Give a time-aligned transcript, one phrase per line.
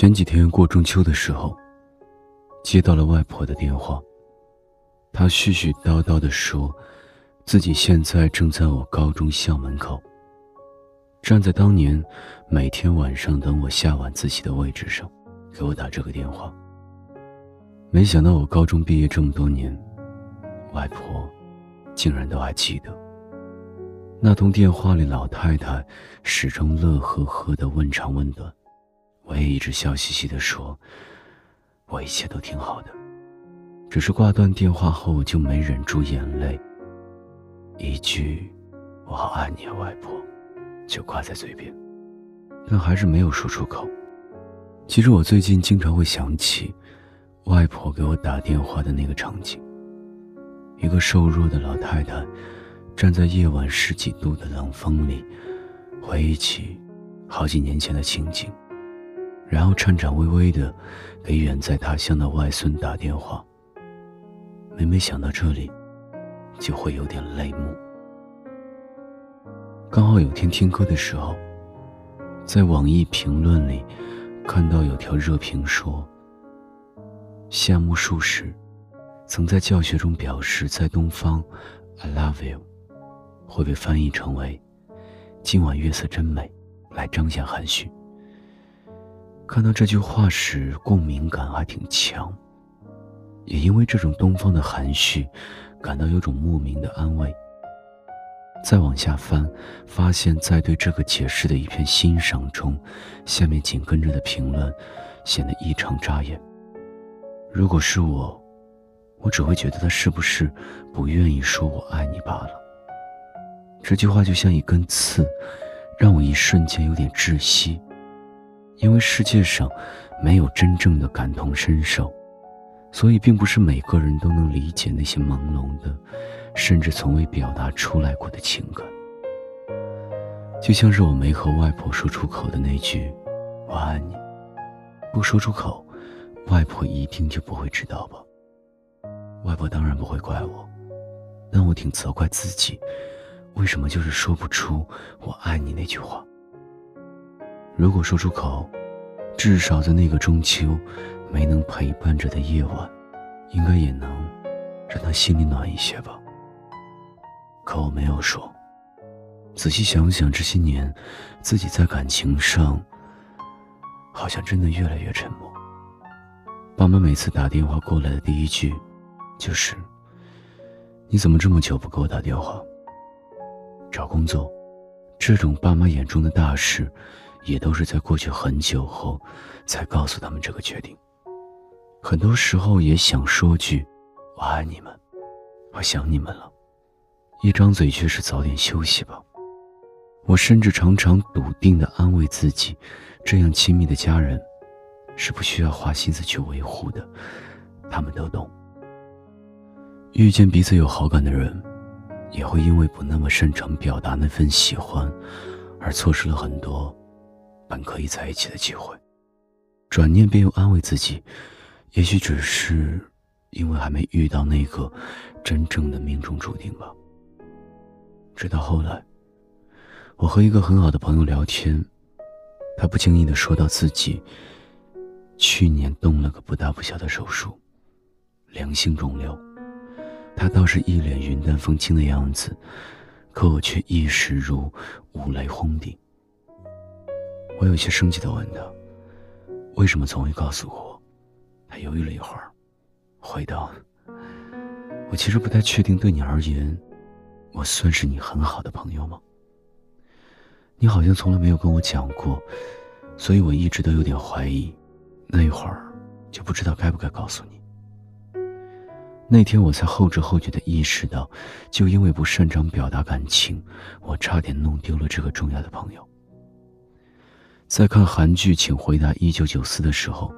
[0.00, 1.54] 前几天过中秋的时候，
[2.64, 4.00] 接到了外婆的电话。
[5.12, 6.74] 她絮絮叨叨地说，
[7.44, 10.02] 自己现在正在我高中校门口，
[11.20, 12.02] 站在当年
[12.48, 15.06] 每天晚上等我下晚自习的位置上，
[15.52, 16.50] 给我打这个电话。
[17.90, 19.78] 没想到我高中毕业这么多年，
[20.72, 21.28] 外婆
[21.94, 22.90] 竟然都还记得。
[24.18, 25.86] 那通电话里，老太太
[26.22, 28.50] 始终乐呵呵的问长问短。
[29.30, 30.76] 我也一直笑嘻嘻的说
[31.86, 32.90] ：“我一切都挺好的，
[33.88, 36.60] 只是挂断电话后就没忍住眼泪。
[37.78, 38.52] 一句
[39.06, 40.20] ‘我好爱你啊，外婆’，
[40.84, 41.72] 就挂在嘴边，
[42.68, 43.88] 但还是没有说出口。
[44.88, 46.74] 其实我最近经常会想起
[47.44, 49.62] 外婆给我打电话的那个场景：
[50.78, 52.26] 一个瘦弱的老太太
[52.96, 55.24] 站在夜晚十几度的冷风里，
[56.02, 56.80] 回忆起
[57.28, 58.50] 好几年前的情景。”
[59.50, 60.72] 然后颤颤巍巍的
[61.24, 63.44] 给远在他乡的外孙打电话。
[64.76, 65.68] 每每想到这里，
[66.60, 67.74] 就会有点泪目。
[69.90, 71.34] 刚好有天听歌的时候，
[72.44, 73.84] 在网易评论里
[74.46, 76.08] 看到有条热评说
[77.50, 78.54] ：“夏目漱石
[79.26, 81.42] 曾在教学中表示，在东方
[81.98, 82.60] ，I love you，
[83.48, 84.62] 会被翻译成为
[85.42, 86.48] ‘今晚月色真美’，
[86.92, 87.90] 来彰显含蓄。”
[89.52, 92.32] 看到这句话时，共鸣感还挺强。
[93.46, 95.26] 也因为这种东方的含蓄，
[95.82, 97.34] 感到有种莫名的安慰。
[98.62, 99.44] 再往下翻，
[99.88, 102.78] 发现在对这个解释的一片欣赏中，
[103.26, 104.72] 下面紧跟着的评论
[105.24, 106.40] 显得异常扎眼。
[107.52, 108.40] 如果是我，
[109.18, 110.48] 我只会觉得他是不是
[110.92, 112.50] 不愿意说我爱你罢了。
[113.82, 115.26] 这句话就像一根刺，
[115.98, 117.80] 让我一瞬间有点窒息。
[118.80, 119.70] 因为世界上
[120.22, 122.12] 没有真正的感同身受，
[122.90, 125.94] 所以并不是每个人都能理解那些朦胧的，
[126.54, 128.86] 甚至从未表达出来过的情感。
[130.62, 133.12] 就像是我没和外婆说出口的那句
[133.68, 134.14] “我爱你”，
[135.12, 135.84] 不说出口，
[136.48, 138.18] 外婆一定就不会知道吧？
[139.44, 140.68] 外婆当然不会怪我，
[141.52, 142.80] 但我挺责怪自己，
[143.54, 144.86] 为什么就是说不出
[145.20, 146.24] “我爱你”那句话。
[147.76, 148.68] 如果说出口，
[149.36, 150.78] 至少在那个中秋
[151.30, 152.90] 没能陪伴着的夜晚，
[153.52, 154.08] 应该也能
[154.88, 156.18] 让他心里暖一些吧。
[157.64, 158.50] 可我没有说。
[159.54, 160.94] 仔细想想，这些年
[161.42, 162.80] 自己在感情上，
[164.12, 165.50] 好像真的越来越沉默。
[166.76, 168.72] 爸妈每次打电话过来的第一句，
[169.38, 169.74] 就是
[171.08, 172.60] ：“你怎么这么久不给我打电话？”
[173.90, 174.50] 找工作，
[175.18, 176.90] 这种爸妈眼中的大事。
[177.44, 179.20] 也都是在过去很久后，
[179.66, 180.96] 才告诉他们这个决定。
[182.02, 183.86] 很多时候也想说句
[184.36, 184.92] “我爱你们，
[185.72, 186.50] 我想你们了”，
[187.42, 189.20] 一张嘴却是“早点休息吧”。
[190.26, 192.76] 我甚至常常笃定地安慰自己，
[193.24, 194.40] 这样亲密的家人，
[195.16, 197.06] 是不需要花心思去维护的，
[197.90, 198.48] 他们都懂。
[200.12, 201.62] 遇见彼此有好感的人，
[202.30, 205.10] 也会因为不那么擅长表达那份喜欢，
[205.80, 206.94] 而错失了很多。
[207.70, 208.96] 本可以在一起的机会，
[209.88, 211.22] 转念便又安慰自己，
[211.92, 213.00] 也许只是
[213.50, 214.92] 因为还没遇到那个
[215.44, 216.92] 真正的命中注定吧。
[218.34, 219.00] 直到后来，
[220.16, 221.82] 我和一个很好的朋友聊天，
[222.76, 224.20] 他不经意的说到自己
[225.38, 227.56] 去年动了个不大不小的手术，
[228.48, 229.38] 良性肿瘤。
[230.34, 232.56] 他倒是一脸云淡风轻的样子，
[233.30, 234.72] 可我却一时如
[235.12, 235.96] 五雷轰顶。
[237.60, 238.72] 我有些生气的问他
[239.76, 241.02] ：“为什么从未告诉过我？”
[241.68, 242.50] 他犹豫了一会儿，
[243.18, 243.70] 回道
[245.12, 246.74] ：“我其实不太确定，对你而言，
[247.52, 249.20] 我算是你很好的朋友吗？
[250.78, 252.42] 你好像从来没有跟我讲过，
[253.18, 254.74] 所以我一直都有点怀疑。
[255.26, 255.84] 那一会儿，
[256.30, 257.60] 就不知道该不该告诉你。
[259.28, 261.30] 那天我才后知后觉的意识到，
[261.70, 263.62] 就因为不擅长表达感情，
[264.00, 266.04] 我差点弄丢了这个重要的朋友。”
[267.70, 270.34] 在看韩剧《请回答一九九四》的时候，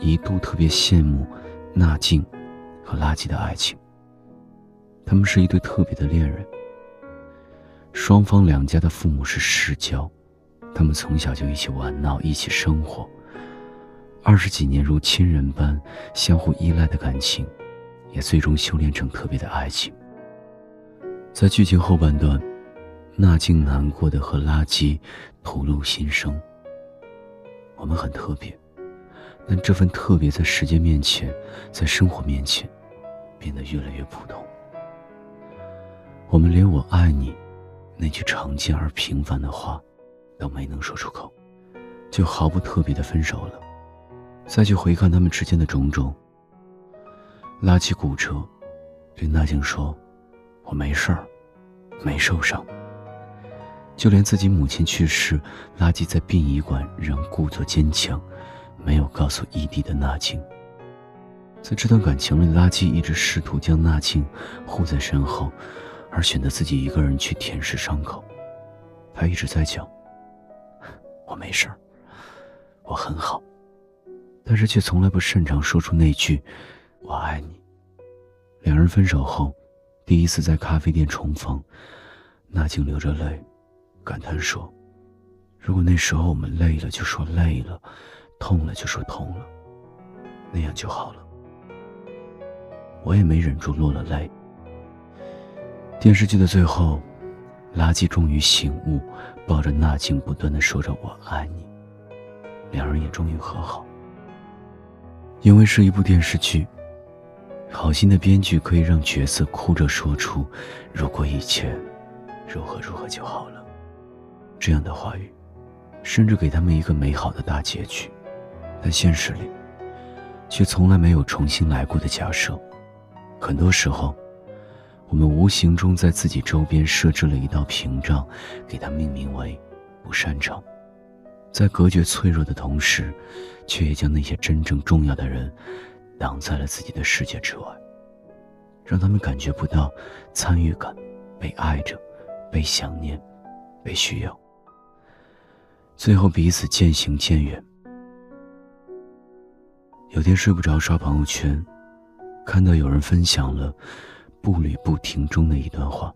[0.00, 1.24] 一度特别羡慕
[1.72, 2.26] 纳静
[2.84, 3.78] 和垃圾的爱情。
[5.06, 6.44] 他们是一对特别的恋人。
[7.92, 10.10] 双方两家的父母是世交，
[10.74, 13.08] 他们从小就一起玩闹，一起生活，
[14.24, 15.80] 二十几年如亲人般
[16.14, 17.46] 相互依赖的感情，
[18.10, 19.94] 也最终修炼成特别的爱情。
[21.32, 22.42] 在剧情后半段，
[23.14, 24.98] 纳静难过的和垃圾
[25.44, 26.36] 吐露心声。
[27.82, 28.56] 我们很特别，
[29.48, 31.34] 但这份特别在时间面前，
[31.72, 32.70] 在生活面前，
[33.40, 34.40] 变得越来越普通。
[36.30, 37.34] 我们连“我爱你”
[37.98, 39.82] 那句常见而平凡的话，
[40.38, 41.28] 都没能说出口，
[42.08, 43.58] 就毫不特别的分手了。
[44.46, 46.14] 再去回看他们之间的种种，
[47.60, 48.40] 拉起骨折，
[49.16, 49.92] 对娜静说
[50.62, 51.26] ：“我没事儿，
[52.04, 52.64] 没受伤。”
[53.96, 55.40] 就连自己母亲去世，
[55.78, 58.20] 垃圾在殡仪馆仍故作坚强，
[58.84, 60.42] 没有告诉异地的纳静。
[61.60, 64.26] 在这段感情里，垃圾一直试图将纳静
[64.66, 65.52] 护在身后，
[66.10, 68.24] 而选择自己一个人去舔舐伤口。
[69.14, 69.88] 他一直在讲
[71.28, 71.76] ：“我没事儿，
[72.82, 73.40] 我很好。”
[74.44, 76.42] 但是却从来不擅长说出那句
[77.00, 77.60] “我爱你”。
[78.62, 79.54] 两人分手后，
[80.04, 81.62] 第一次在咖啡店重逢，
[82.48, 83.40] 纳静流着泪。
[84.04, 84.72] 感叹说
[85.58, 87.80] ：“如果那时候我们累了就说累了，
[88.40, 89.46] 痛了就说痛了，
[90.50, 91.22] 那样就好了。”
[93.04, 94.30] 我也没忍住落了泪。
[96.00, 97.00] 电视剧的最后，
[97.76, 99.00] 垃圾终于醒悟，
[99.46, 101.66] 抱着纳静不断的说着“我爱你”，
[102.72, 103.84] 两人也终于和好。
[105.42, 106.66] 因为是一部电视剧，
[107.70, 110.44] 好心的编剧可以让角色哭着说出
[110.92, 111.76] “如果一切
[112.48, 113.61] 如何如何就好了”。
[114.62, 115.28] 这样的话语，
[116.04, 118.08] 甚至给他们一个美好的大结局，
[118.80, 119.40] 但现实里，
[120.48, 122.56] 却从来没有重新来过的假设。
[123.40, 124.14] 很多时候，
[125.08, 128.24] 我们无形中在自己周边设置了一道屏障，
[128.68, 129.60] 给它命名为
[130.00, 130.62] “不擅长”。
[131.50, 133.12] 在隔绝脆弱的同时，
[133.66, 135.52] 却也将那些真正重要的人，
[136.20, 137.66] 挡在了自己的世界之外，
[138.84, 139.90] 让他们感觉不到
[140.32, 140.94] 参与感，
[141.36, 142.00] 被爱着，
[142.48, 143.20] 被想念，
[143.82, 144.38] 被需要。
[145.96, 147.62] 最后彼此渐行渐远。
[150.10, 151.64] 有天睡不着，刷朋友圈，
[152.44, 153.72] 看到有人分享了
[154.40, 156.12] 《步履不停》中的一段话。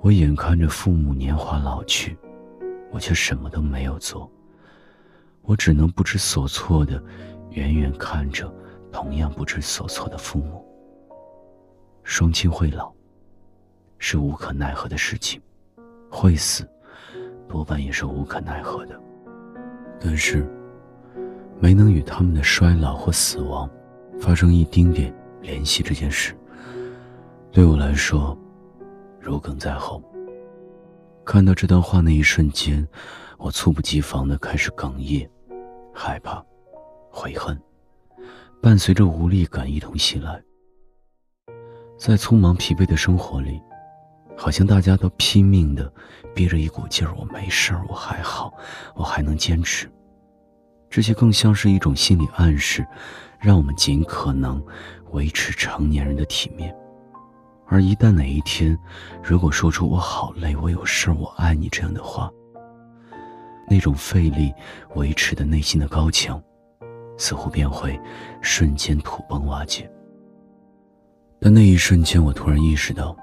[0.00, 2.16] 我眼看着父母年华老去，
[2.90, 4.30] 我却什么都没有做。
[5.42, 7.02] 我只能不知所措的
[7.50, 8.52] 远远看着
[8.92, 10.64] 同样不知所措的父母。
[12.04, 12.92] 双亲会老，
[13.98, 15.40] 是无可奈何的事情，
[16.10, 16.68] 会死。
[17.48, 18.98] 多半也是无可奈何的，
[20.00, 20.46] 但是
[21.60, 23.68] 没能与他们的衰老或死亡
[24.18, 26.34] 发生一丁点联系这件事，
[27.50, 28.36] 对我来说
[29.20, 30.02] 如鲠在喉。
[31.24, 32.86] 看到这段话那一瞬间，
[33.38, 35.28] 我猝不及防的开始哽咽，
[35.92, 36.44] 害怕，
[37.10, 37.56] 悔恨，
[38.60, 40.42] 伴随着无力感一同袭来。
[41.96, 43.60] 在匆忙疲惫的生活里。
[44.42, 45.90] 好像大家都拼命的
[46.34, 48.52] 憋着一股劲儿，我没事儿，我还好，
[48.96, 49.88] 我还能坚持。
[50.90, 52.84] 这些更像是一种心理暗示，
[53.38, 54.60] 让我们尽可能
[55.12, 56.74] 维持成年人的体面。
[57.68, 58.76] 而一旦哪一天，
[59.22, 62.28] 如果说出“我好累，我有事儿，我爱你”这样的话，
[63.70, 64.52] 那种费力
[64.96, 66.42] 维持的内心的高墙，
[67.16, 67.96] 似乎便会
[68.40, 69.88] 瞬间土崩瓦解。
[71.38, 73.16] 但那一瞬间，我突然意识到。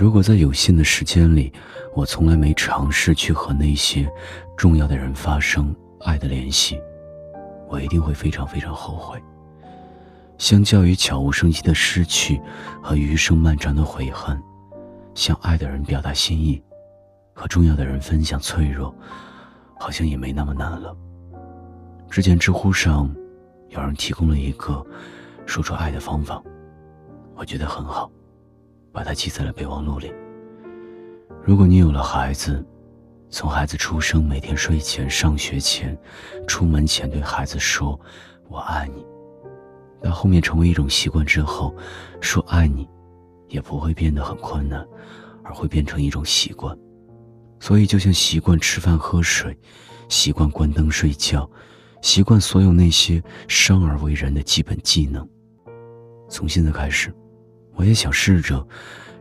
[0.00, 1.52] 如果在有限的时间里，
[1.94, 4.10] 我从来没尝试去和那些
[4.56, 6.80] 重要的人发生爱的联系，
[7.68, 9.22] 我一定会非常非常后悔。
[10.38, 12.40] 相较于悄无声息的失去
[12.82, 14.42] 和余生漫长的悔恨，
[15.14, 16.62] 向爱的人表达心意，
[17.34, 18.94] 和重要的人分享脆弱，
[19.78, 20.96] 好像也没那么难了。
[22.08, 23.14] 之前知乎上
[23.68, 24.82] 有人提供了一个
[25.44, 26.42] 说出爱的方法，
[27.36, 28.10] 我觉得很好。
[28.92, 30.12] 把它记在了备忘录里。
[31.42, 32.64] 如果你有了孩子，
[33.30, 35.96] 从孩子出生、每天睡前、上学前、
[36.46, 37.98] 出门前对孩子说
[38.48, 39.06] “我爱你”，
[40.02, 41.74] 到后面成为一种习惯之后，
[42.20, 42.88] 说“爱你”
[43.48, 44.86] 也不会变得很困难，
[45.44, 46.76] 而会变成一种习惯。
[47.60, 49.56] 所以，就像习惯吃饭喝水，
[50.08, 51.48] 习惯关灯睡觉，
[52.02, 55.26] 习惯所有那些生而为人的基本技能。
[56.28, 57.14] 从现在开始。
[57.80, 58.62] 我也想试着，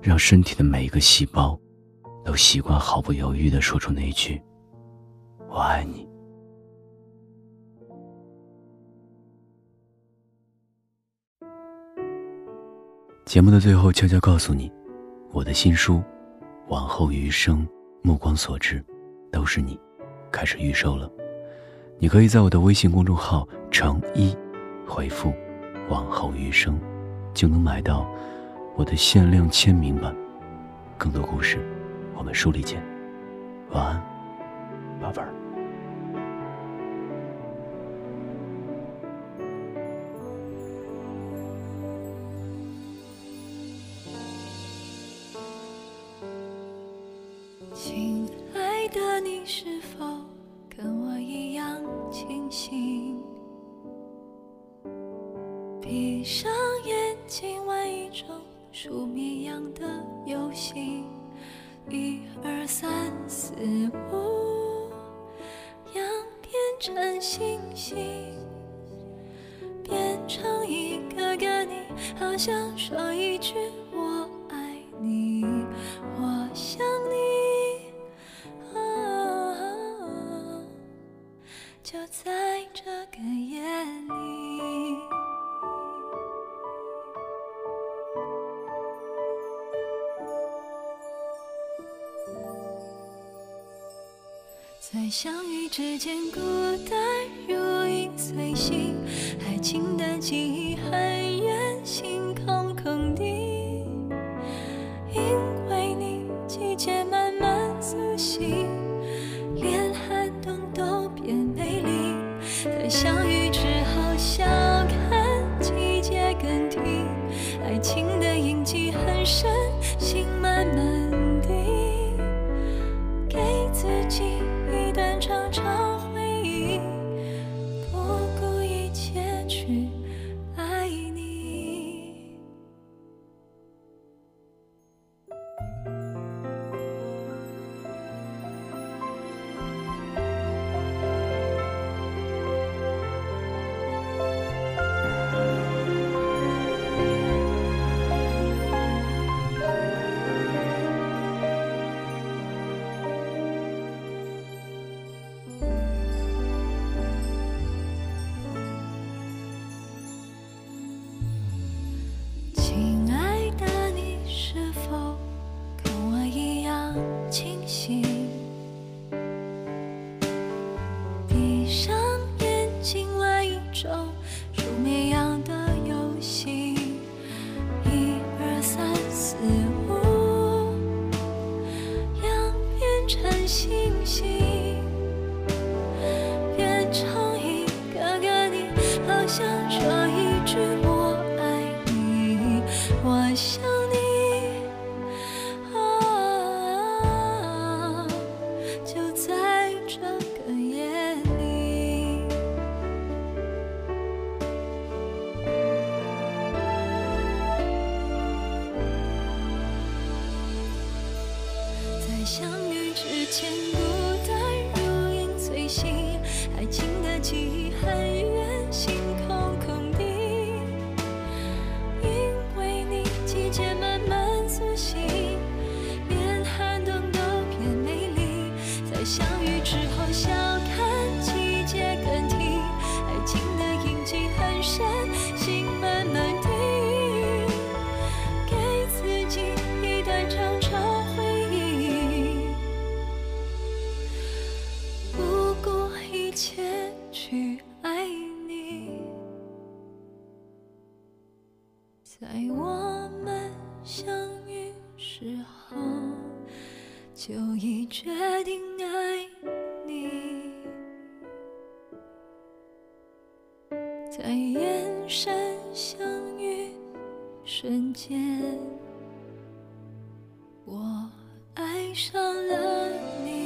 [0.01, 1.57] 让身体的每一个细胞，
[2.25, 4.41] 都习惯毫不犹豫的说出那一句
[5.47, 6.05] “我爱你”。
[13.25, 14.69] 节目的最后，悄悄告诉你，
[15.31, 15.93] 我的新书
[16.67, 17.65] 《往后余生》，
[18.01, 18.83] 目光所至，
[19.31, 19.79] 都是你，
[20.33, 21.09] 开始预售了。
[21.97, 24.35] 你可以在我的微信公众号“成一”
[24.85, 25.33] 回复
[25.87, 26.77] “往后余生”，
[27.33, 28.05] 就能买到。
[28.79, 30.15] 我的限量签名版。
[30.97, 31.59] 更多故事
[32.15, 32.81] 我们书里见。
[33.71, 34.01] 晚安
[35.01, 35.33] 宝贝儿。
[47.73, 50.05] 亲爱的你是否
[50.69, 53.19] 跟我一样清醒？
[55.81, 56.49] 闭上
[56.85, 58.25] 眼睛万一中
[58.81, 59.81] 数绵羊的
[60.25, 61.03] 游戏，
[61.89, 63.51] 一二三四
[64.09, 64.89] 五，
[65.93, 66.01] 羊
[66.39, 67.97] 变成星星，
[69.83, 71.73] 变成一个个你，
[72.17, 73.53] 好想说一句
[73.91, 75.43] 我爱你，
[76.15, 77.91] 我想你，
[81.83, 81.99] 就。
[82.07, 82.38] 在
[94.91, 96.39] 在相遇之间，孤
[96.89, 96.97] 单
[97.47, 97.53] 如
[97.85, 98.95] 影随形，
[99.45, 101.38] 爱情的记忆很
[213.31, 213.77] 前，孤
[214.27, 214.33] 单
[214.73, 216.19] 如影随形，
[216.57, 218.18] 爱情的记忆很
[264.21, 265.33] 在眼神
[265.73, 265.97] 相
[266.37, 266.71] 遇
[267.45, 268.59] 瞬间，
[270.65, 271.09] 我
[271.53, 272.89] 爱上了
[273.23, 273.38] 你。